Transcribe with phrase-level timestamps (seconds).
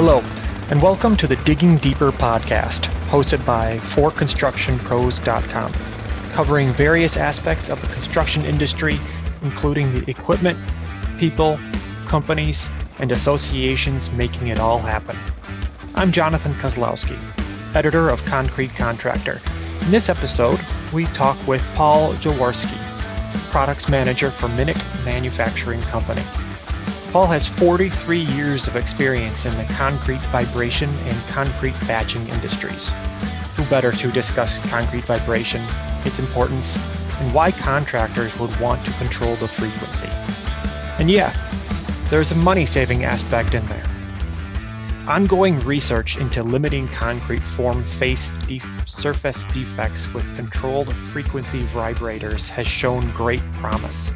[0.00, 0.22] Hello,
[0.70, 5.72] and welcome to the Digging Deeper podcast, hosted by forconstructionpros.com,
[6.30, 8.94] covering various aspects of the construction industry,
[9.42, 10.56] including the equipment,
[11.18, 11.58] people,
[12.06, 12.70] companies,
[13.00, 15.16] and associations making it all happen.
[15.96, 17.18] I'm Jonathan Kozlowski,
[17.74, 19.40] editor of Concrete Contractor.
[19.80, 20.60] In this episode,
[20.92, 22.78] we talk with Paul Jaworski,
[23.50, 26.22] products manager for Minnich Manufacturing Company.
[27.10, 32.90] Paul has 43 years of experience in the concrete vibration and concrete batching industries.
[33.56, 35.64] Who better to discuss concrete vibration,
[36.04, 40.08] its importance, and why contractors would want to control the frequency?
[40.98, 41.32] And yeah,
[42.10, 43.97] there's a money saving aspect in there.
[45.08, 52.66] Ongoing research into limiting concrete form face def- surface defects with controlled frequency vibrators has
[52.66, 54.10] shown great promise.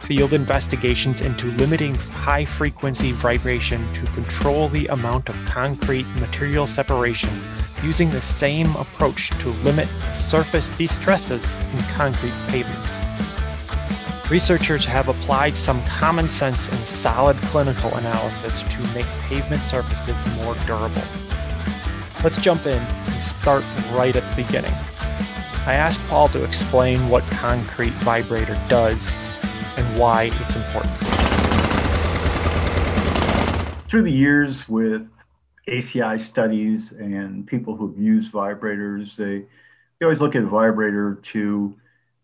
[0.00, 7.30] Field investigations into limiting high frequency vibration to control the amount of concrete material separation
[7.82, 13.00] using the same approach to limit surface distresses in concrete pavements
[14.32, 20.54] researchers have applied some common sense and solid clinical analysis to make pavement surfaces more
[20.66, 21.02] durable.
[22.24, 24.72] Let's jump in and start right at the beginning.
[25.66, 29.16] I asked Paul to explain what concrete vibrator does
[29.76, 30.96] and why it's important.
[33.90, 35.06] Through the years with
[35.68, 39.44] ACI studies and people who've used vibrators, they,
[39.98, 41.76] they always look at vibrator to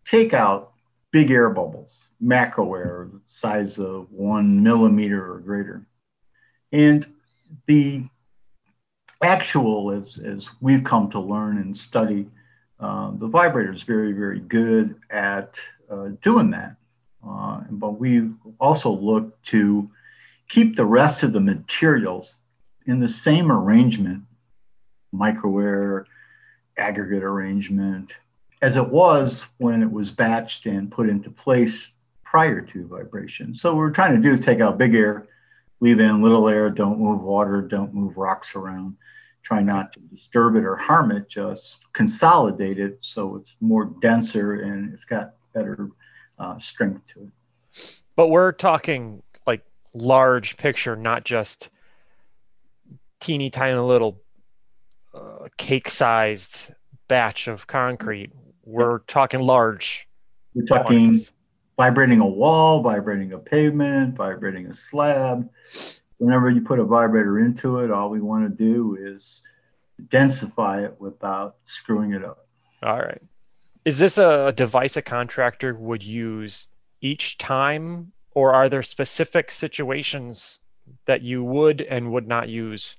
[0.07, 0.73] take out
[1.11, 5.87] big air bubbles, macro air, size of one millimeter or greater.
[6.73, 7.07] And
[7.67, 8.05] the
[9.23, 12.29] actual, as, as we've come to learn and study,
[12.79, 16.77] uh, the vibrator is very, very good at uh, doing that.
[17.27, 19.91] Uh, but we also look to
[20.49, 22.43] keep the rest of the materials
[22.87, 24.23] in the same arrangement,
[25.13, 26.07] micro air,
[26.77, 28.15] aggregate arrangement,
[28.61, 31.93] as it was when it was batched and put into place
[32.25, 33.55] prior to vibration.
[33.55, 35.27] So what we're trying to do is take out big air,
[35.81, 38.97] leave in little air, don't move water, don't move rocks around,
[39.43, 44.61] try not to disturb it or harm it, just consolidate it so it's more denser
[44.63, 45.91] and it's got better
[46.39, 48.01] uh, strength to it.
[48.17, 49.65] But we're talking like
[49.95, 51.71] large picture, not just
[53.21, 54.21] teeny tiny little
[55.15, 56.73] uh, cake sized
[57.09, 58.33] batch of concrete
[58.69, 60.07] we're talking large.
[60.55, 61.33] We're talking quantities.
[61.79, 65.49] vibrating a wall, vibrating a pavement, vibrating a slab.
[66.19, 69.43] Whenever you put a vibrator into it, all we want to do is
[70.09, 72.47] densify it without screwing it up.
[72.83, 73.23] All right.
[73.85, 76.69] Is this a device a contractor would use
[77.01, 80.61] each time, or are there specific situations
[81.07, 82.97] that you would and would not use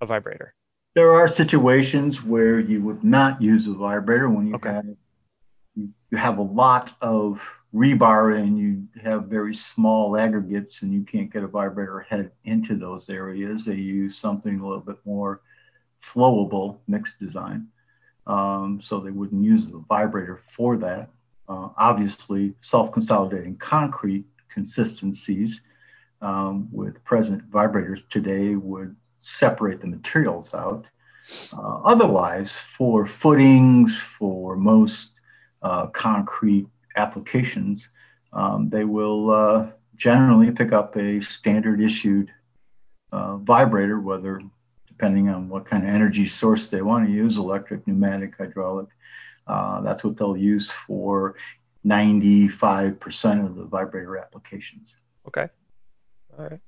[0.00, 0.54] a vibrator?
[0.94, 4.72] There are situations where you would not use a vibrator when you okay.
[4.72, 4.84] have
[5.74, 7.42] you, have a lot of
[7.74, 12.76] rebar and you have very small aggregates and you can't get a vibrator head into
[12.76, 13.64] those areas.
[13.64, 15.40] They use something a little bit more
[16.02, 17.68] flowable mixed design.
[18.26, 21.08] Um, so they wouldn't use a vibrator for that.
[21.48, 25.62] Uh, obviously, self-consolidating concrete consistencies
[26.20, 30.84] um, with present vibrators today would separate the materials out.
[31.56, 35.20] Uh, otherwise, for footings, for most
[35.62, 36.66] uh, concrete
[36.96, 37.88] applications,
[38.32, 42.30] um, they will uh, generally pick up a standard issued
[43.12, 44.42] uh, vibrator, whether
[44.86, 48.88] depending on what kind of energy source they want to use electric, pneumatic, hydraulic.
[49.46, 51.36] Uh, that's what they'll use for
[51.86, 54.94] 95% of the vibrator applications.
[55.26, 55.48] Okay.
[56.36, 56.60] All right.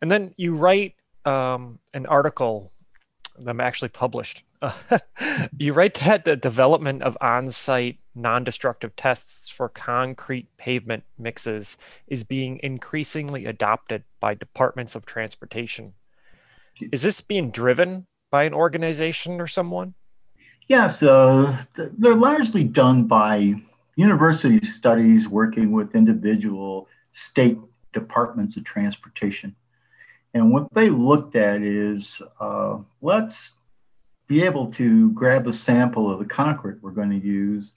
[0.00, 2.72] And then you write um, an article
[3.38, 4.44] that I'm actually published.
[5.58, 11.76] you write that the development of on site non destructive tests for concrete pavement mixes
[12.06, 15.94] is being increasingly adopted by departments of transportation.
[16.92, 19.94] Is this being driven by an organization or someone?
[20.68, 23.54] Yes, uh, they're largely done by
[23.96, 27.58] university studies working with individual state
[27.92, 29.54] departments of transportation.
[30.34, 33.54] And what they looked at is uh, let's
[34.26, 37.70] be able to grab a sample of the concrete we're going to use,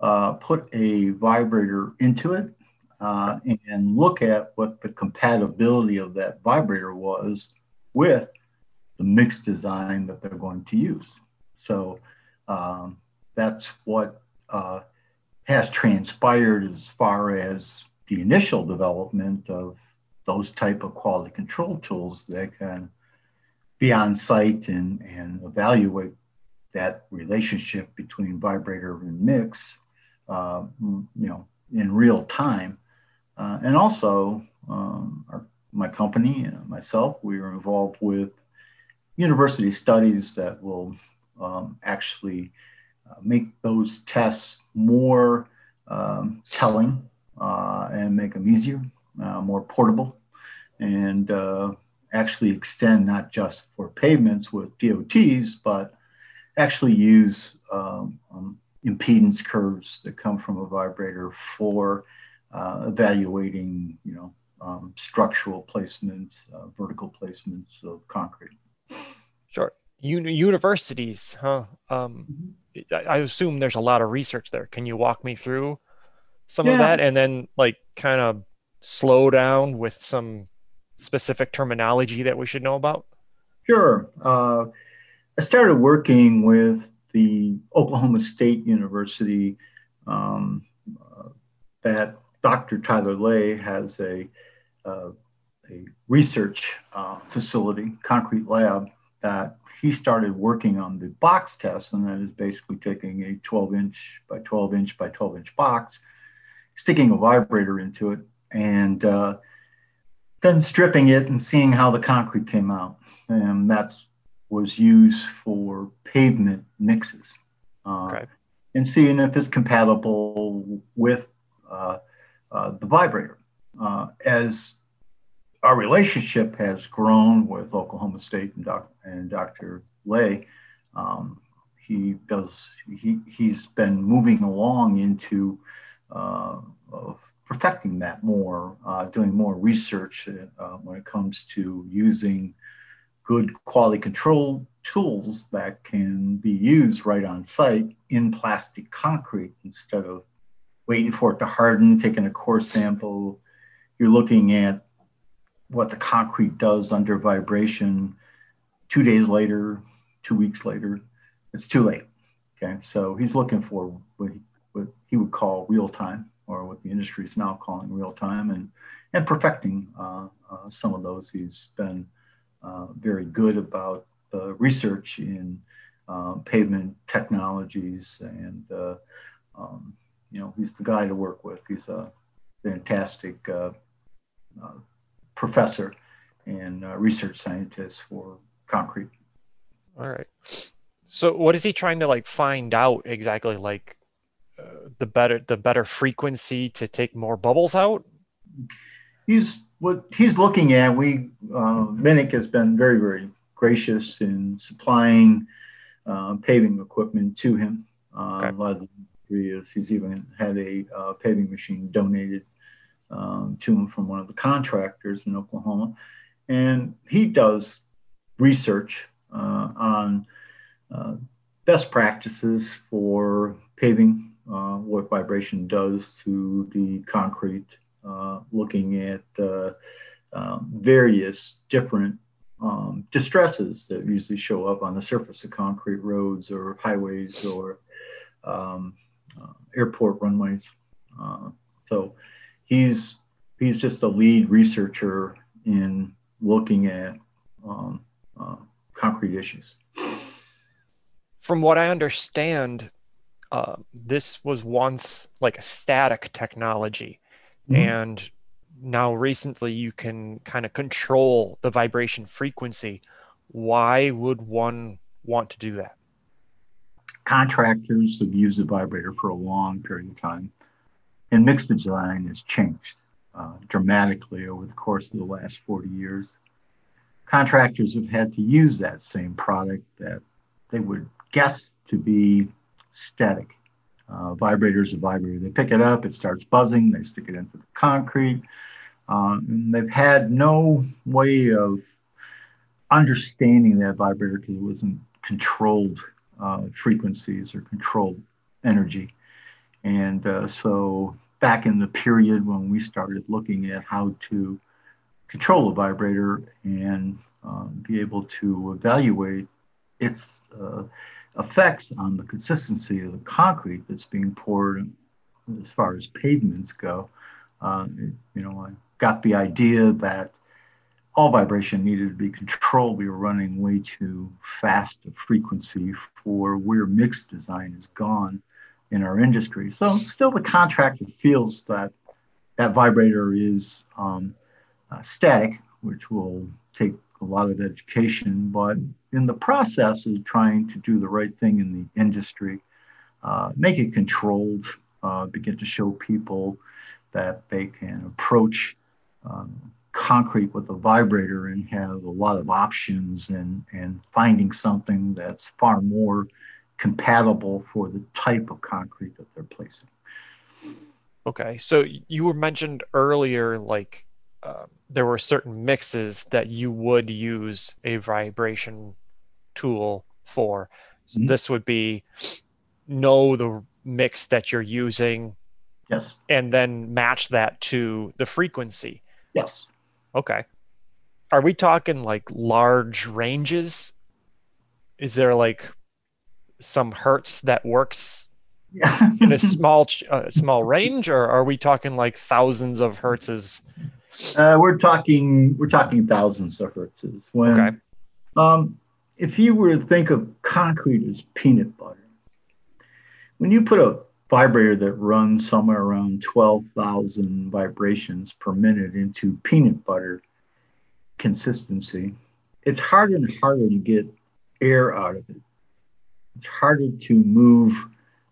[0.00, 2.50] uh, put a vibrator into it,
[3.00, 7.52] uh, and look at what the compatibility of that vibrator was
[7.94, 8.28] with
[8.96, 11.12] the mix design that they're going to use.
[11.56, 11.98] So
[12.48, 12.96] um,
[13.34, 14.80] that's what uh,
[15.44, 19.76] has transpired as far as the initial development of
[20.26, 22.88] those type of quality control tools that can
[23.78, 26.12] be on site and, and evaluate
[26.72, 29.78] that relationship between vibrator and mix,
[30.28, 32.78] uh, you know, in real time.
[33.36, 38.30] Uh, and also, um, our, my company and myself, we are involved with
[39.16, 40.94] university studies that will
[41.40, 42.52] um, actually
[43.10, 45.48] uh, make those tests more
[45.88, 47.02] um, telling
[47.40, 48.80] uh, and make them easier,
[49.16, 50.18] more portable,
[50.80, 51.72] and uh,
[52.12, 55.94] actually extend not just for pavements with DOTs, but
[56.58, 62.04] actually use um, um, impedance curves that come from a vibrator for
[62.52, 68.58] uh, evaluating, you know, um, structural placement, uh, vertical placements of concrete.
[69.48, 69.72] Sure.
[70.00, 71.64] universities, huh?
[71.88, 72.94] Um, mm-hmm.
[72.94, 74.66] I, I assume there's a lot of research there.
[74.66, 75.78] Can you walk me through
[76.46, 76.72] some yeah.
[76.72, 78.42] of that and then like kind of
[78.82, 80.46] slow down with some
[80.96, 83.06] specific terminology that we should know about?
[83.64, 84.10] Sure.
[84.22, 84.66] Uh,
[85.38, 89.56] I started working with the Oklahoma State University
[90.06, 90.66] um,
[91.00, 91.28] uh,
[91.82, 92.78] that Dr.
[92.78, 94.28] Tyler Ley has a,
[94.84, 95.10] uh,
[95.70, 98.88] a research uh, facility, concrete lab,
[99.20, 103.74] that he started working on the box test, and that is basically taking a 12
[103.74, 106.00] inch by 12 inch by 12 inch box,
[106.74, 108.20] sticking a vibrator into it,
[108.52, 109.36] and uh,
[110.42, 112.98] then stripping it and seeing how the concrete came out.
[113.28, 114.06] And that's
[114.48, 117.32] was used for pavement mixes.
[117.86, 118.26] Uh, okay.
[118.74, 121.24] And seeing if it's compatible with
[121.70, 121.98] uh,
[122.52, 123.38] uh, the vibrator.
[123.80, 124.74] Uh, as
[125.62, 129.82] our relationship has grown with Oklahoma State and, doc, and Dr.
[130.04, 130.46] Ley,
[130.94, 131.40] um,
[131.76, 135.58] he does he, he's been moving along into
[136.14, 136.60] uh,
[137.52, 140.26] perfecting that more, uh, doing more research
[140.58, 142.54] uh, when it comes to using
[143.24, 150.04] good quality control tools that can be used right on site in plastic concrete instead
[150.06, 150.22] of
[150.86, 153.38] waiting for it to harden, taking a core sample.
[153.98, 154.86] You're looking at
[155.68, 158.16] what the concrete does under vibration
[158.88, 159.82] two days later,
[160.22, 161.00] two weeks later.
[161.52, 162.04] It's too late.
[162.56, 164.38] Okay, so he's looking for what he,
[164.72, 168.50] what he would call real time or what the industry is now calling real time,
[168.50, 168.70] and
[169.14, 171.30] and perfecting uh, uh, some of those.
[171.30, 172.06] He's been
[172.62, 175.60] uh, very good about the research in
[176.08, 178.94] um, pavement technologies, and uh,
[179.58, 179.94] um,
[180.30, 181.60] you know he's the guy to work with.
[181.68, 182.10] He's a
[182.62, 183.70] fantastic uh,
[185.34, 185.94] professor
[186.46, 189.08] and research scientist for concrete.
[189.98, 190.26] All right.
[191.04, 193.56] So, what is he trying to like find out exactly?
[193.56, 193.96] Like,
[194.98, 198.04] the better the better frequency to take more bubbles out?
[199.26, 200.96] He's what he's looking at.
[200.96, 205.46] We uh, Minnich has been very very gracious in supplying
[206.06, 207.86] uh, paving equipment to him.
[208.16, 208.48] Uh, okay.
[208.48, 208.88] A lot of the
[209.72, 212.44] he's even had a uh, paving machine donated
[213.10, 215.94] um, to him from one of the contractors in Oklahoma,
[216.48, 217.80] and he does
[218.38, 220.26] research uh, on
[220.94, 221.14] uh,
[221.64, 229.70] best practices for paving uh, what vibration does to the concrete, uh, looking at uh,
[230.32, 232.16] um, various different
[232.60, 237.78] um, distresses that usually show up on the surface of concrete roads or highways or
[238.44, 238.94] um,
[239.40, 240.70] uh, airport runways.
[241.20, 241.50] Uh,
[241.88, 242.14] so
[242.64, 243.16] he's
[243.58, 245.36] he's just a lead researcher
[245.66, 247.16] in looking at
[247.64, 248.00] um,
[248.94, 249.74] concrete issues.
[251.40, 252.90] From what I understand,
[253.52, 257.20] uh, this was once like a static technology.
[257.70, 257.76] Mm-hmm.
[257.76, 258.30] and
[258.82, 263.02] now recently you can kind of control the vibration frequency.
[263.52, 265.94] Why would one want to do that?
[267.24, 270.50] Contractors have used the vibrator for a long period of time
[271.30, 272.96] and mixed design has changed
[273.36, 276.36] uh, dramatically over the course of the last 40 years.
[277.26, 280.20] Contractors have had to use that same product that
[280.70, 282.48] they would guess to be
[282.92, 283.56] static.
[284.08, 285.38] Uh, vibrators a vibrator.
[285.38, 288.42] They pick it up, it starts buzzing, they stick it into the concrete.
[289.08, 291.80] Um, and they've had no way of
[292.90, 295.98] understanding that vibrator because it wasn't controlled
[296.40, 298.20] uh, frequencies or controlled
[298.64, 299.14] energy.
[299.84, 304.60] And uh, so back in the period when we started looking at how to
[305.26, 309.48] control a vibrator and um, be able to evaluate
[309.98, 310.82] its uh,
[311.38, 314.90] effects on the consistency of the concrete that's being poured
[315.60, 317.08] as far as pavements go.
[317.60, 317.86] Uh,
[318.34, 320.32] you know, I got the idea that
[321.14, 322.96] all vibration needed to be controlled.
[322.96, 325.92] We were running way too fast a frequency
[326.24, 328.42] for where mixed design is gone
[328.90, 329.70] in our industry.
[329.70, 331.92] So still the contractor feels that
[332.56, 334.34] that vibrator is um,
[334.90, 338.76] uh, static, which will take a lot of education, but
[339.12, 342.60] in the process of trying to do the right thing in the industry,
[343.22, 344.66] uh, make it controlled,
[345.02, 346.58] uh, begin to show people
[347.12, 348.76] that they can approach
[349.24, 355.14] um, concrete with a vibrator and have a lot of options and, and finding something
[355.14, 356.26] that's far more
[356.78, 359.88] compatible for the type of concrete that they're placing.
[361.24, 364.06] Okay, so you were mentioned earlier, like
[364.42, 368.94] uh, there were certain mixes that you would use a vibration
[369.54, 370.68] tool for.
[371.06, 371.26] So mm-hmm.
[371.26, 372.04] This would be
[372.88, 375.36] know the mix that you're using.
[375.90, 376.16] Yes.
[376.28, 379.02] And then match that to the frequency.
[379.34, 379.66] Yes.
[380.14, 380.44] Okay.
[381.30, 383.92] Are we talking like large ranges?
[384.98, 385.70] Is there like
[386.60, 388.28] some hertz that works
[388.72, 389.10] yeah.
[389.20, 393.60] in a small uh, small range, or are we talking like thousands of hertzes?
[394.36, 397.28] Uh, we're talking we're talking thousands of hertzes.
[397.32, 397.76] When, okay.
[398.36, 398.78] Um,
[399.16, 401.98] if you were to think of concrete as peanut butter,
[403.38, 403.98] when you put a
[404.30, 410.22] vibrator that runs somewhere around 12,000 vibrations per minute into peanut butter
[411.18, 412.14] consistency,
[412.62, 414.06] it's harder and harder to get
[414.60, 415.36] air out of it.
[416.36, 417.74] It's harder to move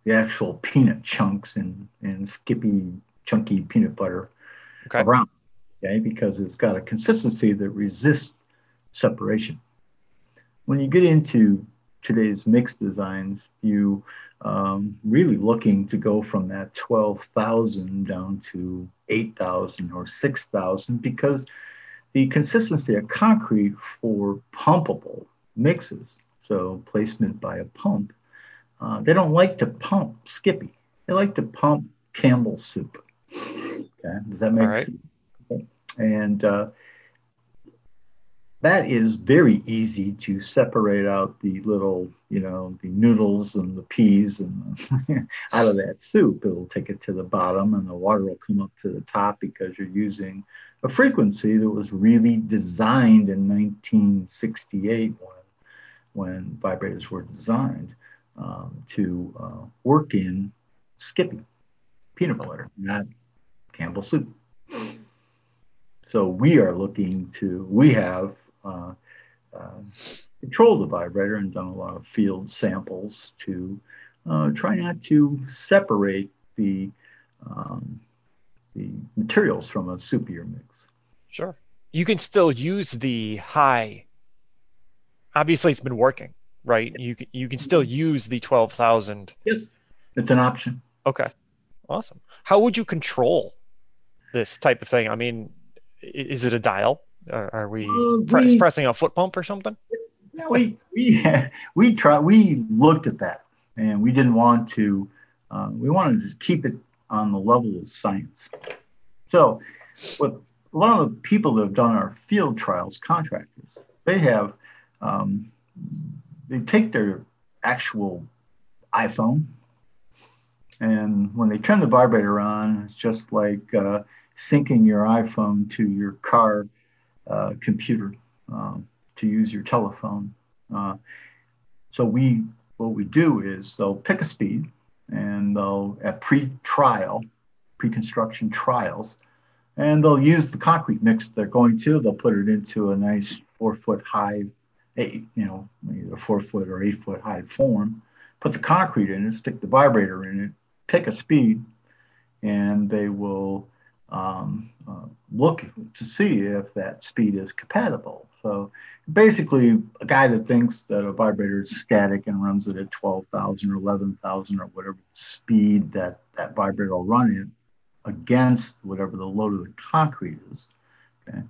[0.05, 2.93] the actual peanut chunks and, and skippy,
[3.27, 4.31] chunky peanut butter
[4.87, 5.01] okay.
[5.01, 5.29] around,
[5.83, 8.35] okay, because it's got a consistency that resists
[8.93, 9.61] separation.
[10.67, 11.67] When you get into
[12.03, 14.03] today's mix designs, you
[14.43, 21.47] um, really looking to go from that 12,000 down to 8,000 or 6,000 because
[22.13, 28.13] the consistency of concrete for pumpable mixes, so placement by a pump,
[28.81, 30.73] uh, they don't like to pump Skippy.
[31.07, 33.05] They like to pump Campbell soup.
[33.33, 33.85] Okay,
[34.29, 34.87] does that make right.
[34.87, 34.99] sense?
[35.99, 36.67] And uh,
[38.63, 43.83] that is very easy to separate out the little, you know, the noodles and the
[43.83, 44.79] peas and
[45.53, 46.45] out of that soup.
[46.45, 49.41] It'll take it to the bottom and the water will come up to the top
[49.41, 50.45] because you're using
[50.83, 55.31] a frequency that was really designed in 1968 when,
[56.13, 57.95] when vibrators were designed
[58.37, 60.53] um, to uh, work in
[60.99, 61.41] Skippy,
[62.15, 63.07] peanut butter, not
[63.73, 64.29] Campbell soup.
[66.11, 68.95] So we are looking to, we have uh,
[69.57, 69.79] uh,
[70.41, 73.79] controlled the vibrator and done a lot of field samples to
[74.29, 76.91] uh, try not to separate the
[77.47, 78.01] um,
[78.75, 80.89] the materials from a soupier mix.
[81.29, 81.57] Sure.
[81.93, 84.07] You can still use the high.
[85.37, 86.93] Obviously, it's been working, right?
[86.99, 89.35] You can you can still use the twelve thousand.
[89.45, 89.71] Yes,
[90.17, 90.83] it's an option.
[91.07, 91.29] Okay,
[91.89, 92.21] awesome.
[92.43, 93.55] How would you control
[94.33, 95.09] this type of thing?
[95.09, 95.51] I mean,
[96.03, 97.03] is it a dial?
[97.31, 99.77] Are, are we, uh, we pressing a foot pump or something?
[100.49, 101.25] we we
[101.75, 103.43] we try we looked at that
[103.77, 105.09] and we didn't want to.
[105.51, 106.75] Uh, we wanted to keep it
[107.09, 108.49] on the level of science.
[109.33, 109.61] So,
[110.21, 114.53] with a lot of the people that have done our field trials, contractors, they have
[115.01, 115.51] um,
[116.49, 117.23] they take their
[117.65, 118.25] actual
[118.95, 119.47] iPhone,
[120.79, 124.03] and when they turn the vibrator on, it's just like uh,
[124.49, 126.67] syncing your iPhone to your car
[127.27, 128.15] uh, computer
[128.51, 130.35] um, to use your telephone.
[130.75, 130.97] Uh,
[131.91, 132.43] so we
[132.79, 134.65] what we do is they'll pick a speed
[135.13, 137.23] and they'll at pre-trial,
[137.77, 139.19] pre-construction trials,
[139.77, 142.01] and they'll use the concrete mix they're going to.
[142.01, 144.45] They'll put it into a nice four foot high,
[144.97, 148.03] eight, you know, either four foot or eight foot high form.
[148.41, 150.51] Put the concrete in it, stick the vibrator in it,
[150.87, 151.63] pick a speed,
[152.43, 153.69] and they will
[154.11, 155.65] um, uh, look
[155.95, 158.27] to see if that speed is compatible.
[158.43, 158.73] So
[159.13, 163.71] basically, a guy that thinks that a vibrator is static and runs it at 12,000
[163.71, 167.53] or 11,000 or whatever speed that that vibrator will run in
[168.07, 170.67] against whatever the load of the concrete is.
[171.29, 171.43] Okay.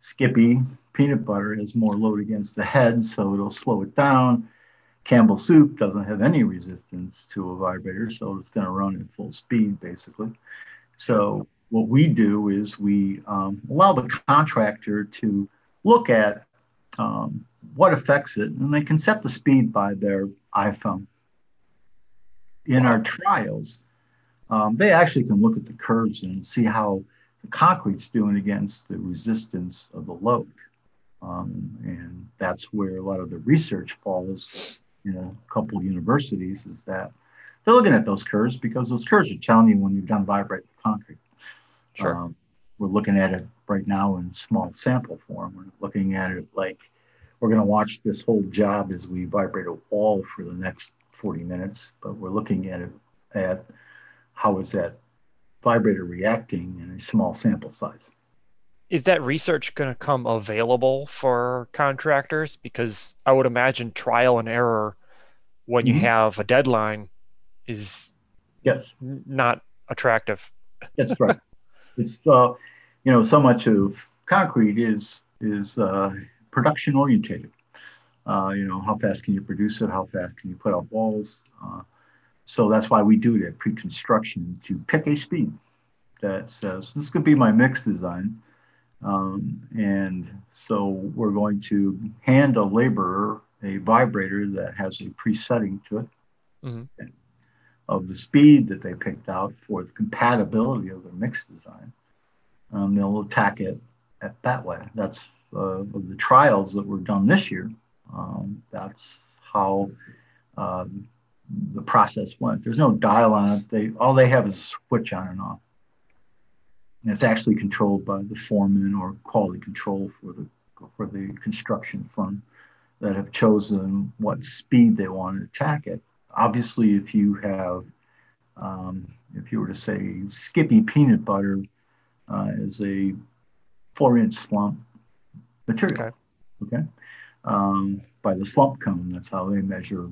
[0.00, 0.60] Skippy
[0.92, 4.48] peanut butter has more load against the head, so it'll slow it down.
[5.04, 9.16] Campbell soup doesn't have any resistance to a vibrator, so it's going to run at
[9.16, 10.30] full speed basically.
[10.96, 15.48] So what we do is we um, allow the contractor to
[15.84, 16.44] look at
[16.98, 17.44] um,
[17.74, 21.06] what affects it, and they can set the speed by their iPhone.
[22.66, 23.84] In our trials,
[24.50, 27.02] um, they actually can look at the curves and see how
[27.42, 30.50] the concrete's doing against the resistance of the load.
[31.22, 36.84] Um, and that's where a lot of the research falls in a couple universities is
[36.84, 37.10] that
[37.64, 40.64] they're looking at those curves because those curves are telling you when you've done vibrate
[40.82, 41.18] concrete.
[41.98, 42.16] Sure.
[42.16, 42.36] Um,
[42.78, 45.54] we're looking at it right now in small sample form.
[45.56, 46.78] We're looking at it like
[47.40, 50.92] we're going to watch this whole job as we vibrate a wall for the next
[51.20, 52.90] 40 minutes, but we're looking at it
[53.34, 53.64] at
[54.34, 54.98] how is that
[55.62, 58.10] vibrator reacting in a small sample size.
[58.90, 62.56] Is that research going to come available for contractors?
[62.56, 64.96] Because I would imagine trial and error
[65.66, 66.04] when you mm-hmm.
[66.04, 67.10] have a deadline
[67.66, 68.14] is
[68.62, 70.50] yes n- not attractive.
[70.96, 71.36] That's right.
[71.98, 72.52] It's uh,
[73.04, 76.12] you know so much of concrete is is uh,
[76.50, 77.52] production orientated.
[78.26, 79.90] Uh, you know how fast can you produce it?
[79.90, 81.38] How fast can you put up walls?
[81.64, 81.82] Uh,
[82.44, 85.52] so that's why we do it at pre-construction to pick a speed
[86.20, 88.40] that says this could be my mix design.
[89.04, 95.80] Um, and so we're going to hand a laborer a vibrator that has a presetting
[95.88, 96.06] to it
[96.64, 97.06] mm-hmm.
[97.88, 101.92] Of the speed that they picked out for the compatibility of the mix design.
[102.72, 103.78] Um, they'll attack it
[104.20, 104.78] at that way.
[104.94, 107.70] That's uh, of the trials that were done this year.
[108.12, 109.90] Um, that's how
[110.58, 111.08] um,
[111.74, 112.62] the process went.
[112.62, 113.68] There's no dial on it.
[113.68, 115.60] They all they have is a switch on and off.
[117.02, 120.46] And it's actually controlled by the foreman or quality control for the
[120.96, 122.42] for the construction firm
[123.00, 126.00] that have chosen what speed they want to attack it.
[126.38, 127.84] Obviously, if you have,
[128.56, 131.62] um, if you were to say Skippy peanut butter
[132.32, 133.14] uh, is a
[133.94, 134.78] four-inch slump
[135.66, 136.16] material, okay,
[136.62, 136.84] okay?
[137.44, 140.08] Um, by the slump cone, that's how they measure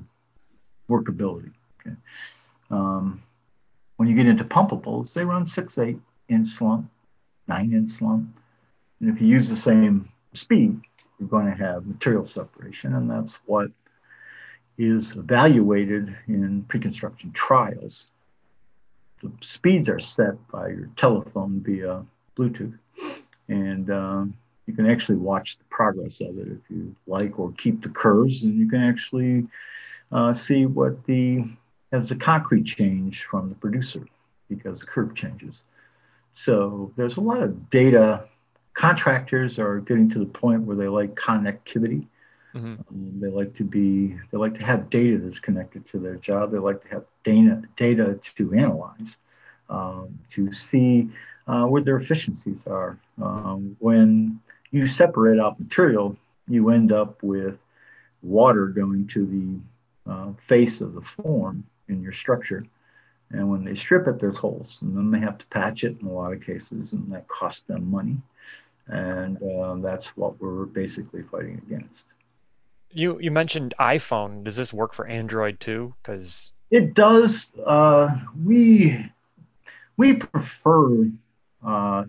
[0.89, 1.51] workability.
[1.79, 1.95] Okay.
[2.69, 3.21] Um,
[3.95, 6.89] when you get into pumpables, they run six, eight inch slump,
[7.47, 8.27] nine inch slump.
[8.99, 10.79] And if you use the same speed,
[11.19, 12.95] you're going to have material separation.
[12.95, 13.69] And that's what
[14.77, 18.09] is evaluated in pre-construction trials.
[19.23, 22.05] The speeds are set by your telephone via
[22.37, 22.77] Bluetooth.
[23.47, 24.33] And um,
[24.67, 28.43] you can actually watch the progress of it if you like, or keep the curves,
[28.43, 29.47] and you can actually
[30.11, 31.45] uh, see what the
[31.93, 34.05] as the concrete change from the producer
[34.49, 35.63] because the curve changes.
[36.33, 38.25] So there's a lot of data.
[38.73, 42.05] Contractors are getting to the point where they like connectivity.
[42.57, 42.73] Mm-hmm.
[42.89, 46.51] Um, they like to be they like to have data that's connected to their job.
[46.51, 49.17] They like to have data data to analyze,
[49.69, 51.09] um, to see
[51.47, 52.97] uh, where their efficiencies are.
[53.21, 54.39] Um, when
[54.71, 56.17] you separate out material,
[56.47, 57.57] you end up with
[58.23, 59.25] water going to
[60.05, 62.65] the uh, face of the form in your structure.
[63.29, 66.07] And when they strip it, there's holes, and then they have to patch it in
[66.07, 68.17] a lot of cases, and that costs them money.
[68.87, 72.05] And uh, that's what we're basically fighting against.
[72.91, 74.43] You you mentioned iPhone.
[74.43, 75.93] Does this work for Android too?
[76.01, 77.53] Because it does.
[77.65, 78.09] Uh,
[78.43, 79.11] we
[79.97, 81.03] we prefer
[81.65, 82.05] uh,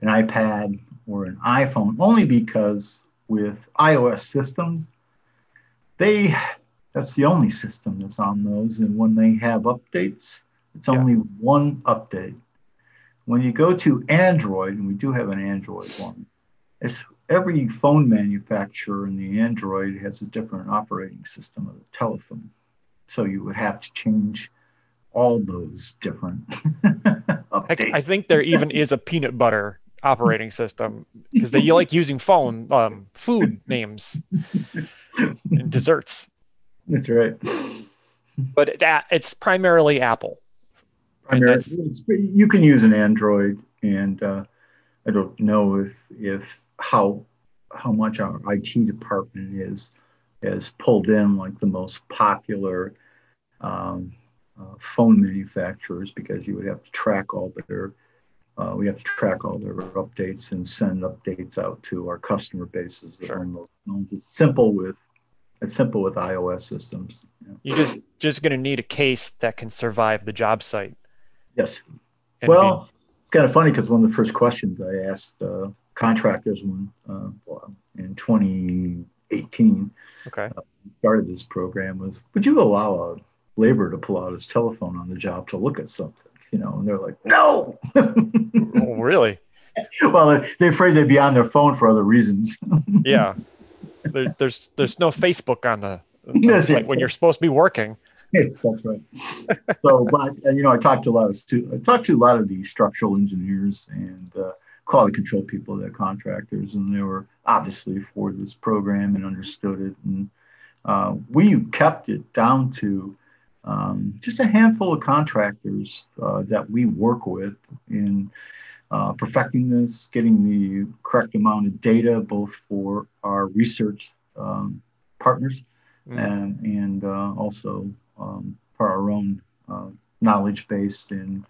[0.00, 4.86] an iPad or an iPhone only because with iOS systems,
[5.98, 6.34] they
[6.92, 8.78] that's the only system that's on those.
[8.78, 10.40] And when they have updates,
[10.74, 10.94] it's yeah.
[10.94, 12.36] only one update.
[13.26, 16.26] When you go to Android, and we do have an Android one,
[16.80, 22.50] it's every phone manufacturer in the Android has a different operating system of the telephone.
[23.08, 24.50] So you would have to change
[25.12, 26.48] all those different
[27.50, 27.94] updates.
[27.94, 32.18] I, I think there even is a peanut butter operating system because they like using
[32.18, 34.22] phone um, food names
[35.50, 36.30] and desserts.
[36.86, 37.34] That's right.
[38.36, 40.40] But it, it's primarily Apple.
[41.24, 41.64] Primarily,
[42.06, 44.44] you can use an Android, and uh,
[45.06, 46.42] I don't know if if
[46.78, 47.24] how
[47.72, 49.90] how much our IT department is
[50.42, 52.94] has pulled in like the most popular
[53.60, 54.12] um,
[54.60, 57.92] uh, phone manufacturers because you would have to track all their
[58.56, 62.66] uh, we have to track all their updates and send updates out to our customer
[62.66, 63.40] bases that sure.
[63.40, 64.12] own those phones.
[64.12, 64.96] It's simple with
[65.60, 67.24] it's simple with iOS systems.
[67.44, 67.54] Yeah.
[67.62, 70.96] You're just just going to need a case that can survive the job site.
[71.56, 71.82] Yes.
[72.42, 72.88] And well,
[73.22, 76.90] it's kind of funny because one of the first questions I asked uh, contractors when
[77.08, 77.30] uh,
[77.98, 79.90] in 2018
[80.26, 80.50] okay.
[80.56, 80.60] Uh,
[80.98, 83.16] started this program was, would you allow a
[83.56, 86.14] laborer to pull out his telephone on the job to look at something?
[86.50, 87.78] You know, and they're like, no.
[87.96, 89.38] oh, really?
[90.02, 92.58] well, they're afraid they'd be on their phone for other reasons.
[93.04, 93.34] yeah
[94.04, 97.96] there, there's there's no Facebook on the, site when you're supposed to be working.
[98.32, 99.00] That's right.
[99.82, 102.18] So, but you know, I talked to a lot of stu- I talked to a
[102.18, 104.52] lot of the structural engineers, and uh,
[104.84, 109.94] quality control people, they're contractors, and they were obviously for this program and understood it.
[110.04, 110.30] And
[110.84, 113.16] uh, we kept it down to
[113.64, 117.56] um, just a handful of contractors uh, that we work with
[117.88, 118.30] in
[118.90, 124.82] uh, perfecting this, getting the correct amount of data, both for our research um,
[125.18, 125.62] partners
[126.08, 126.18] mm.
[126.18, 129.88] and, and uh, also um, for our own uh,
[130.20, 131.44] knowledge base in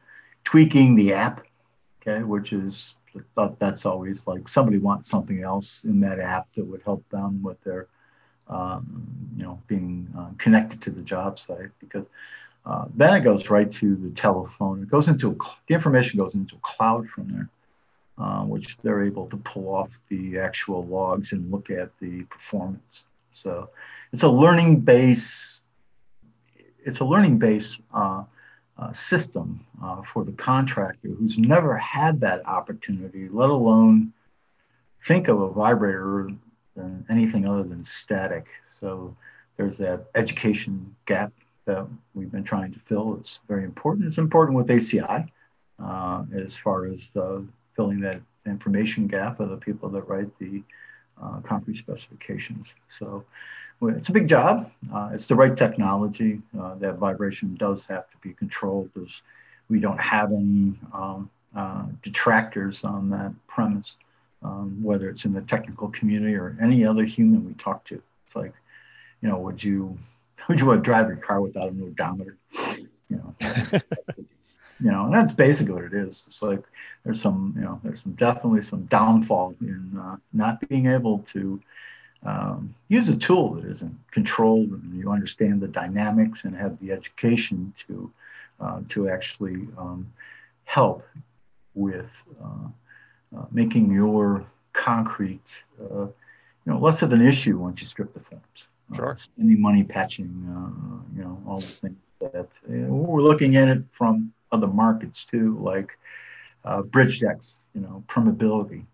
[0.45, 1.45] tweaking the app,
[2.01, 2.95] okay, which is
[3.35, 7.43] thought that's always like somebody wants something else in that app that would help them
[7.43, 7.87] with their
[8.49, 12.07] um, you know being uh, connected to the job site because
[12.67, 14.83] uh, then it goes right to the telephone.
[14.83, 15.35] It goes into a,
[15.69, 17.49] the information goes into a cloud from there
[18.19, 23.05] uh, which they're able to pull off the actual logs and look at the performance.
[23.33, 23.71] So
[24.13, 25.61] it's a learning base
[26.87, 28.25] it's a learning base uh,
[28.79, 34.13] uh, system uh, for the contractor who's never had that opportunity, let alone
[35.07, 36.31] think of a vibrator
[36.75, 38.47] than anything other than static.
[38.81, 39.17] So
[39.57, 41.33] there's that education gap
[41.67, 43.17] that we've been trying to fill.
[43.21, 44.07] It's very important.
[44.07, 45.29] It's important with ACI
[45.83, 50.63] uh, as far as the, filling that information gap of the people that write the
[51.23, 52.75] uh, concrete specifications.
[52.89, 53.25] So
[53.83, 54.71] it's a big job.
[54.93, 56.41] Uh, it's the right technology.
[56.59, 59.23] Uh, that vibration does have to be controlled because
[59.69, 63.97] we don't have any um, uh, detractors on that premise,
[64.43, 68.01] um, whether it's in the technical community or any other human we talk to.
[68.27, 68.53] It's like,
[69.23, 69.99] you know, would you
[70.49, 72.37] would you want to drive your car without an odometer?
[73.09, 73.35] You know,
[74.81, 76.25] you know, and that's basically what it is.
[76.27, 76.63] It's like
[77.05, 81.61] there's some, you know, there's some definitely some downfall in uh, not being able to
[82.25, 86.91] um, use a tool that isn't controlled and you understand the dynamics and have the
[86.91, 88.11] education to
[88.61, 90.11] uh, to actually um,
[90.65, 91.05] help
[91.75, 92.11] with
[92.43, 92.69] uh,
[93.37, 96.13] uh, making your concrete uh, you
[96.67, 98.69] know less of an issue once you strip the forms.
[98.93, 99.17] Uh, sure.
[99.17, 104.33] spending money patching, uh, you know, all the things that we're looking at it from
[104.53, 105.99] other markets too, like
[106.91, 108.85] bridge decks, you know, permeability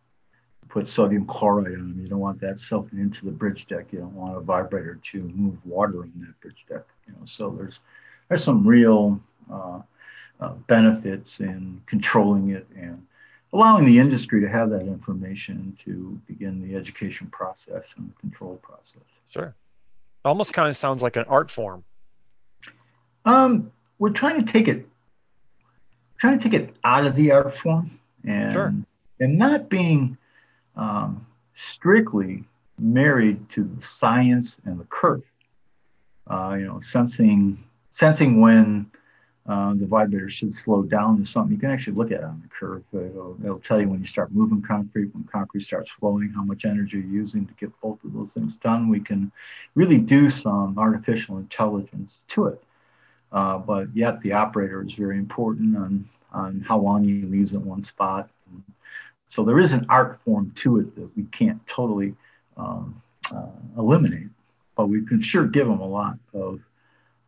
[0.70, 2.00] put sodium chloride on them.
[2.00, 3.86] You don't want that soaking into the bridge deck.
[3.92, 6.84] You don't want a vibrator to move water on that bridge deck.
[7.06, 7.80] You know, so there's
[8.28, 9.20] there's some real
[9.52, 9.80] uh,
[10.40, 13.04] uh, benefits in controlling it and
[13.52, 18.56] allowing the industry to have that information to begin the education process and the control
[18.62, 19.02] process.
[19.28, 19.46] Sure.
[19.46, 19.54] it
[20.24, 21.82] Almost kind of sounds like an art form.
[23.24, 24.86] Um, we're trying to take it,
[26.16, 27.90] trying to take it out of the art form
[28.24, 28.74] and sure.
[29.18, 30.16] and not being
[30.80, 32.42] um, strictly
[32.78, 35.22] married to the science and the curve.
[36.26, 38.90] Uh, you know, sensing sensing when
[39.46, 41.52] uh, the vibrator should slow down to something.
[41.52, 42.84] You can actually look at it on the curve.
[42.92, 46.64] It'll, it'll, tell you when you start moving concrete, when concrete starts flowing, how much
[46.64, 48.88] energy you're using to get both of those things done.
[48.88, 49.32] We can
[49.74, 52.62] really do some artificial intelligence to it.
[53.32, 57.60] Uh, but yet the operator is very important on, on how long you leaves at
[57.60, 58.30] one spot.
[59.30, 62.16] So there is an art form to it that we can't totally
[62.56, 63.00] um,
[63.32, 63.46] uh,
[63.78, 64.26] eliminate,
[64.76, 66.60] but we can sure give them a lot of,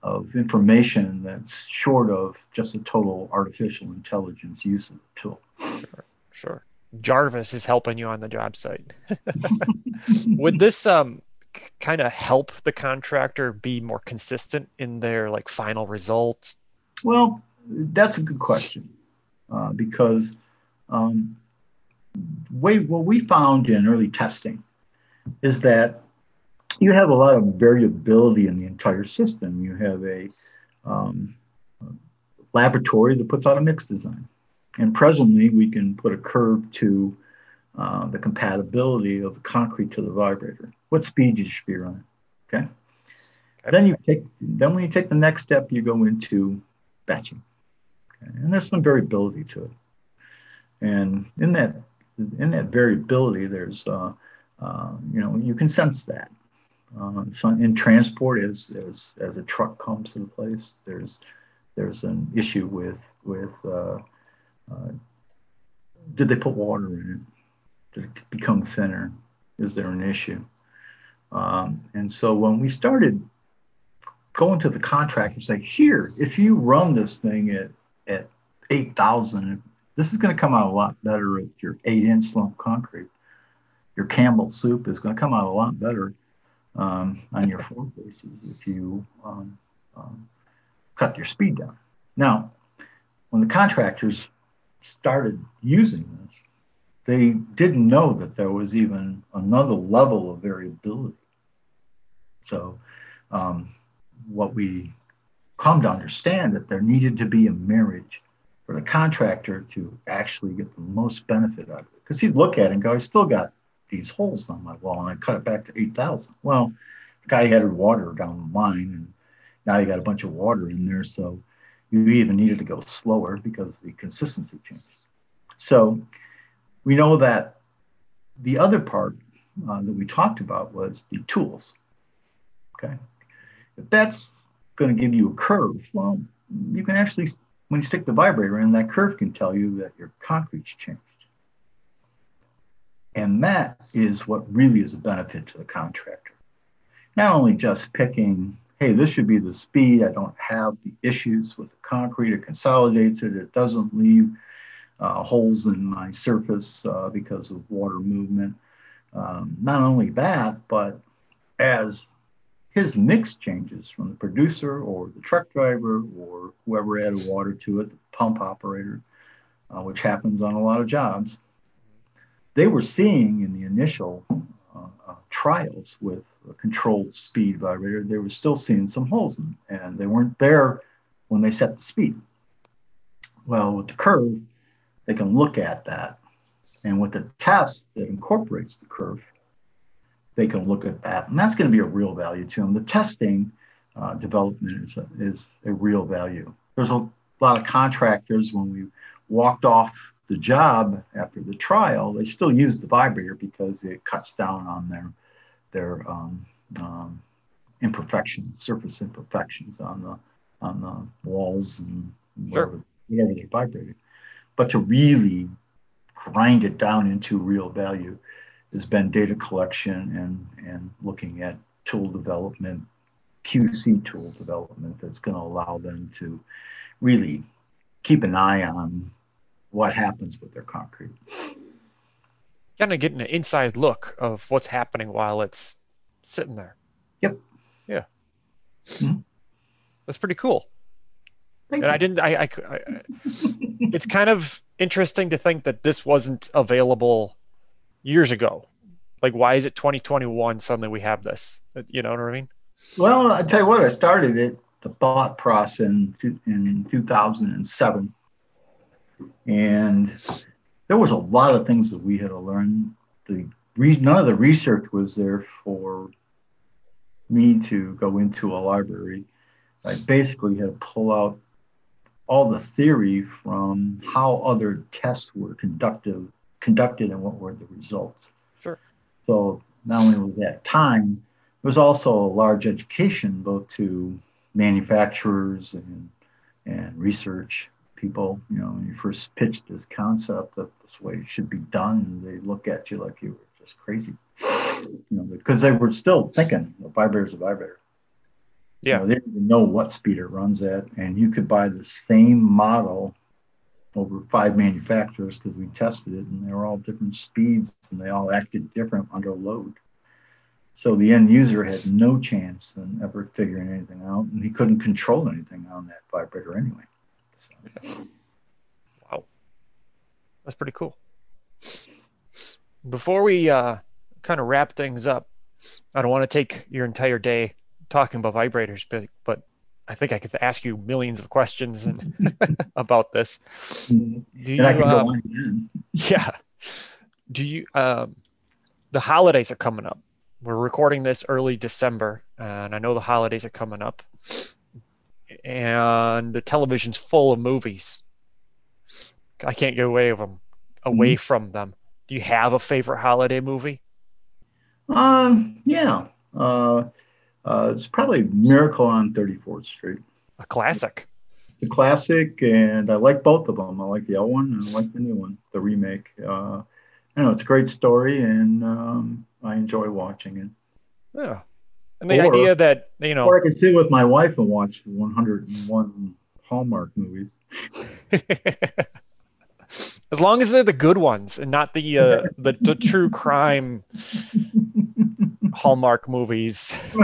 [0.02, 5.40] of information that's short of just a total artificial intelligence use of the tool.
[5.60, 6.04] Sure.
[6.32, 6.64] sure.
[7.00, 8.92] Jarvis is helping you on the job site.
[10.26, 11.22] Would this um,
[11.78, 16.56] kind of help the contractor be more consistent in their like final results?
[17.04, 18.88] Well, that's a good question
[19.52, 20.32] uh, because
[20.88, 21.36] um,
[22.50, 24.62] way what we found in early testing
[25.42, 26.02] is that
[26.80, 29.62] you have a lot of variability in the entire system.
[29.62, 30.28] You have a
[30.84, 31.34] um,
[32.52, 34.26] laboratory that puts out a mix design.
[34.78, 37.16] And presently, we can put a curve to
[37.76, 40.72] uh, the compatibility of the concrete to the vibrator.
[40.88, 42.04] What speed you should be running.
[42.52, 42.66] Okay.
[43.70, 44.24] Then you take.
[44.40, 46.60] Then when you take the next step, you go into
[47.06, 47.42] batching.
[48.22, 48.32] Okay?
[48.34, 49.70] And there's some variability to it.
[50.80, 51.76] And in that
[52.18, 54.12] in that variability, there's, uh,
[54.60, 56.30] uh, you know, you can sense that.
[56.98, 61.18] Uh, so in transport, as, as, as a truck comes to the place, there's,
[61.74, 63.98] there's an issue with, with uh,
[64.70, 64.92] uh,
[66.14, 67.24] did they put water in
[67.94, 68.00] it?
[68.00, 69.12] Did it become thinner?
[69.58, 70.44] Is there an issue?
[71.30, 73.22] Um, and so when we started
[74.34, 77.70] going to the contractor and say, here, if you run this thing at,
[78.06, 78.28] at
[78.70, 79.62] 8,000,
[79.96, 83.08] this is going to come out a lot better with your eight inch slump concrete.
[83.96, 86.14] Your Campbell soup is going to come out a lot better
[86.76, 89.58] um, on your four bases if you um,
[89.96, 90.28] um,
[90.96, 91.76] cut your speed down.
[92.16, 92.52] Now,
[93.30, 94.28] when the contractors
[94.80, 96.40] started using this,
[97.04, 101.16] they didn't know that there was even another level of variability.
[102.42, 102.78] So,
[103.30, 103.68] um,
[104.28, 104.92] what we
[105.56, 108.22] come to understand that there needed to be a marriage
[108.66, 112.04] for the contractor to actually get the most benefit out of it.
[112.04, 113.52] Because he'd look at it and go, I still got
[113.88, 116.34] these holes on my wall, and I cut it back to 8,000.
[116.42, 116.72] Well,
[117.22, 119.12] the guy had water down the line, and
[119.66, 121.04] now you got a bunch of water in there.
[121.04, 121.40] So
[121.90, 124.84] you even needed to go slower because the consistency changed.
[125.58, 126.00] So
[126.84, 127.60] we know that
[128.40, 129.16] the other part
[129.68, 131.74] uh, that we talked about was the tools.
[132.76, 132.94] Okay.
[133.76, 134.30] If that's
[134.76, 136.20] going to give you a curve, well,
[136.72, 137.28] you can actually,
[137.72, 141.00] when you stick the vibrator in, that curve can tell you that your concrete's changed.
[143.14, 146.34] And that is what really is a benefit to the contractor.
[147.16, 151.56] Not only just picking, hey, this should be the speed, I don't have the issues
[151.56, 154.30] with the concrete, it consolidates it, it doesn't leave
[155.00, 158.54] uh, holes in my surface uh, because of water movement.
[159.14, 161.00] Um, not only that, but
[161.58, 162.06] as
[162.72, 167.80] his mix changes from the producer or the truck driver or whoever added water to
[167.80, 169.00] it, the pump operator,
[169.70, 171.38] uh, which happens on a lot of jobs,
[172.54, 174.24] they were seeing in the initial
[174.74, 179.56] uh, uh, trials with a controlled speed vibrator, they were still seeing some holes in,
[179.68, 180.80] and they weren't there
[181.28, 182.20] when they set the speed.
[183.46, 184.38] Well, with the curve,
[185.06, 186.18] they can look at that.
[186.84, 189.22] And with the test that incorporates the curve,
[190.34, 191.28] they can look at that.
[191.28, 192.74] And that's going to be a real value to them.
[192.74, 193.52] The testing
[193.96, 196.52] uh, development is a, is a real value.
[196.74, 197.08] There's a
[197.40, 198.86] lot of contractors, when we
[199.28, 199.94] walked off
[200.28, 204.88] the job after the trial, they still use the vibrator because it cuts down on
[204.88, 205.12] their,
[205.72, 207.22] their um, um,
[207.82, 210.18] imperfections, surface imperfections on the,
[210.66, 212.12] on the walls and
[212.48, 212.84] whatever, sure.
[213.08, 213.94] whatever they vibrated.
[214.56, 215.48] But to really
[216.14, 218.16] grind it down into real value
[218.72, 222.82] has been data collection and, and looking at tool development,
[223.44, 226.40] QC tool development that's going to allow them to
[227.00, 227.42] really
[228.02, 229.10] keep an eye on
[229.70, 231.10] what happens with their concrete.
[232.78, 235.76] Kind of getting an inside look of what's happening while it's
[236.22, 236.76] sitting there.
[237.20, 237.36] Yep.
[237.86, 238.04] Yeah.
[238.86, 239.20] Mm-hmm.
[240.06, 240.68] That's pretty cool.
[241.70, 241.94] Thank and you.
[241.94, 242.20] I didn't.
[242.20, 242.80] I, I, I
[243.92, 247.36] it's kind of interesting to think that this wasn't available
[248.02, 248.66] years ago.
[249.22, 251.60] Like, why is it 2021 suddenly we have this?
[251.88, 252.48] You know what I mean?
[252.98, 256.14] Well, I tell you what, I started it the thought process in
[256.46, 258.14] in 2007,
[259.46, 260.12] and
[260.88, 262.94] there was a lot of things that we had to learn.
[263.26, 266.10] The none of the research was there for
[267.30, 269.24] me to go into a library.
[269.84, 271.38] I basically had to pull out
[272.26, 276.30] all the theory from how other tests were conducted,
[276.62, 278.28] conducted and what were the results.
[278.58, 278.78] Sure.
[279.26, 281.22] So not only was that time,
[281.62, 284.18] it was also a large education both to
[284.54, 286.08] manufacturers and
[286.64, 288.40] and research people.
[288.50, 292.22] You know, when you first pitch this concept that this way it should be done,
[292.24, 294.14] they look at you like you were just crazy.
[294.40, 297.78] You know, because they were still thinking a vibrator is a vibrator.
[298.82, 298.94] Yeah.
[298.94, 300.84] You know, they didn't even know what speed it runs at.
[300.96, 303.14] And you could buy the same model
[303.94, 308.08] over five manufacturers because we tested it and they were all different speeds and they
[308.08, 309.74] all acted different under load.
[310.74, 314.80] So the end user had no chance in ever figuring anything out and he couldn't
[314.80, 316.82] control anything on that vibrator anyway.
[317.38, 318.06] So.
[319.10, 319.24] Wow.
[320.44, 320.96] That's pretty cool.
[322.88, 323.76] Before we uh,
[324.22, 325.28] kind of wrap things up,
[325.94, 327.54] I don't want to take your entire day
[327.88, 329.42] talking about vibrators, but but
[329.88, 332.34] I think I could ask you millions of questions and,
[332.76, 333.38] about this.
[333.88, 334.44] Mm-hmm.
[334.44, 334.64] Do you?
[334.64, 336.30] Um, yeah.
[337.30, 337.66] Do you?
[337.74, 338.16] Um,
[338.92, 339.98] the holidays are coming up.
[340.42, 344.02] We're recording this early December, and I know the holidays are coming up,
[345.44, 348.04] and the television's full of movies.
[349.44, 350.40] I can't get away with them,
[350.84, 351.20] away mm-hmm.
[351.20, 351.74] from them.
[352.06, 353.80] Do you have a favorite holiday movie?
[354.88, 356.06] Um, yeah.
[356.36, 356.84] Uh,
[357.44, 359.98] uh, it's probably Miracle on 34th Street.
[360.38, 361.06] A classic.
[361.48, 363.80] It's a classic, and I like both of them.
[363.80, 366.10] I like the old one and I like the new one, the remake.
[366.24, 366.62] Uh,
[367.16, 370.48] I know it's a great story, and um, I enjoy watching it.
[371.14, 371.40] Yeah,
[372.00, 374.48] and the or, idea that you know, or I can sit with my wife and
[374.48, 377.32] watch 101 Hallmark movies.
[380.12, 383.84] as long as they're the good ones and not the uh, the, the true crime
[385.62, 386.76] Hallmark movies.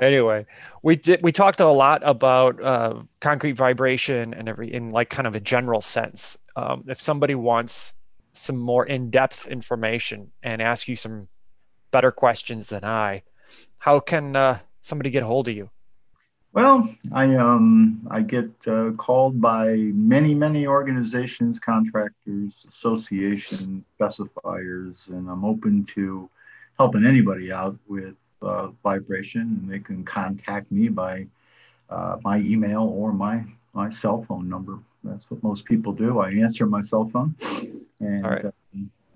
[0.00, 0.46] anyway,
[0.84, 5.26] we did we talked a lot about uh, concrete vibration and every in like kind
[5.26, 6.38] of a general sense.
[6.54, 7.94] Um, if somebody wants
[8.32, 11.26] some more in-depth information and ask you some
[11.90, 13.24] better questions than I,
[13.78, 15.70] how can uh, somebody get a hold of you?
[16.54, 19.74] Well, I um I get uh, called by
[20.14, 26.28] many many organizations, contractors, associations, specifiers, and I'm open to
[26.78, 29.42] helping anybody out with uh, vibration.
[29.42, 31.26] And they can contact me by
[31.90, 34.78] uh, my email or my my cell phone number.
[35.04, 36.18] That's what most people do.
[36.18, 37.36] I answer my cell phone,
[38.00, 38.44] and right.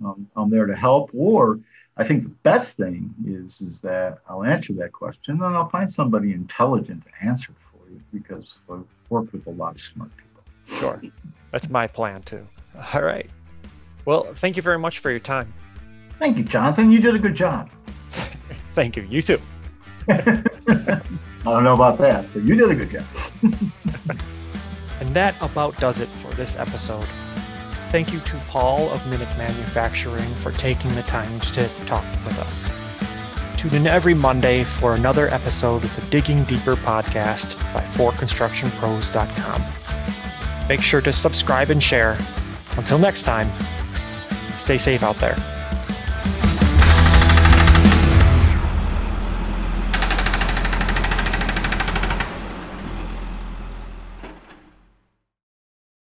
[0.05, 1.11] um, I'm there to help.
[1.15, 1.61] Or
[1.97, 5.93] I think the best thing is is that I'll answer that question and I'll find
[5.93, 8.79] somebody intelligent to answer for you because I
[9.11, 10.79] work with a lot of smart people.
[10.79, 11.03] Sure.
[11.51, 12.47] That's my plan too.
[12.95, 13.29] All right.
[14.07, 15.53] Well, thank you very much for your time.
[16.19, 16.91] Thank you, Jonathan.
[16.91, 17.69] You did a good job.
[18.73, 19.03] thank you.
[19.05, 19.41] You too.
[20.09, 21.03] I
[21.45, 23.05] don't know about that, but you did a good job.
[25.01, 27.07] and that about does it for this episode.
[27.93, 32.71] Thank you to Paul of Minnich Manufacturing for taking the time to talk with us.
[33.59, 39.63] Tune in every Monday for another episode of the Digging Deeper podcast by 4constructionpros.com.
[40.71, 42.17] Make sure to subscribe and share.
[42.79, 43.53] Until next time,
[44.57, 45.37] stay safe out there.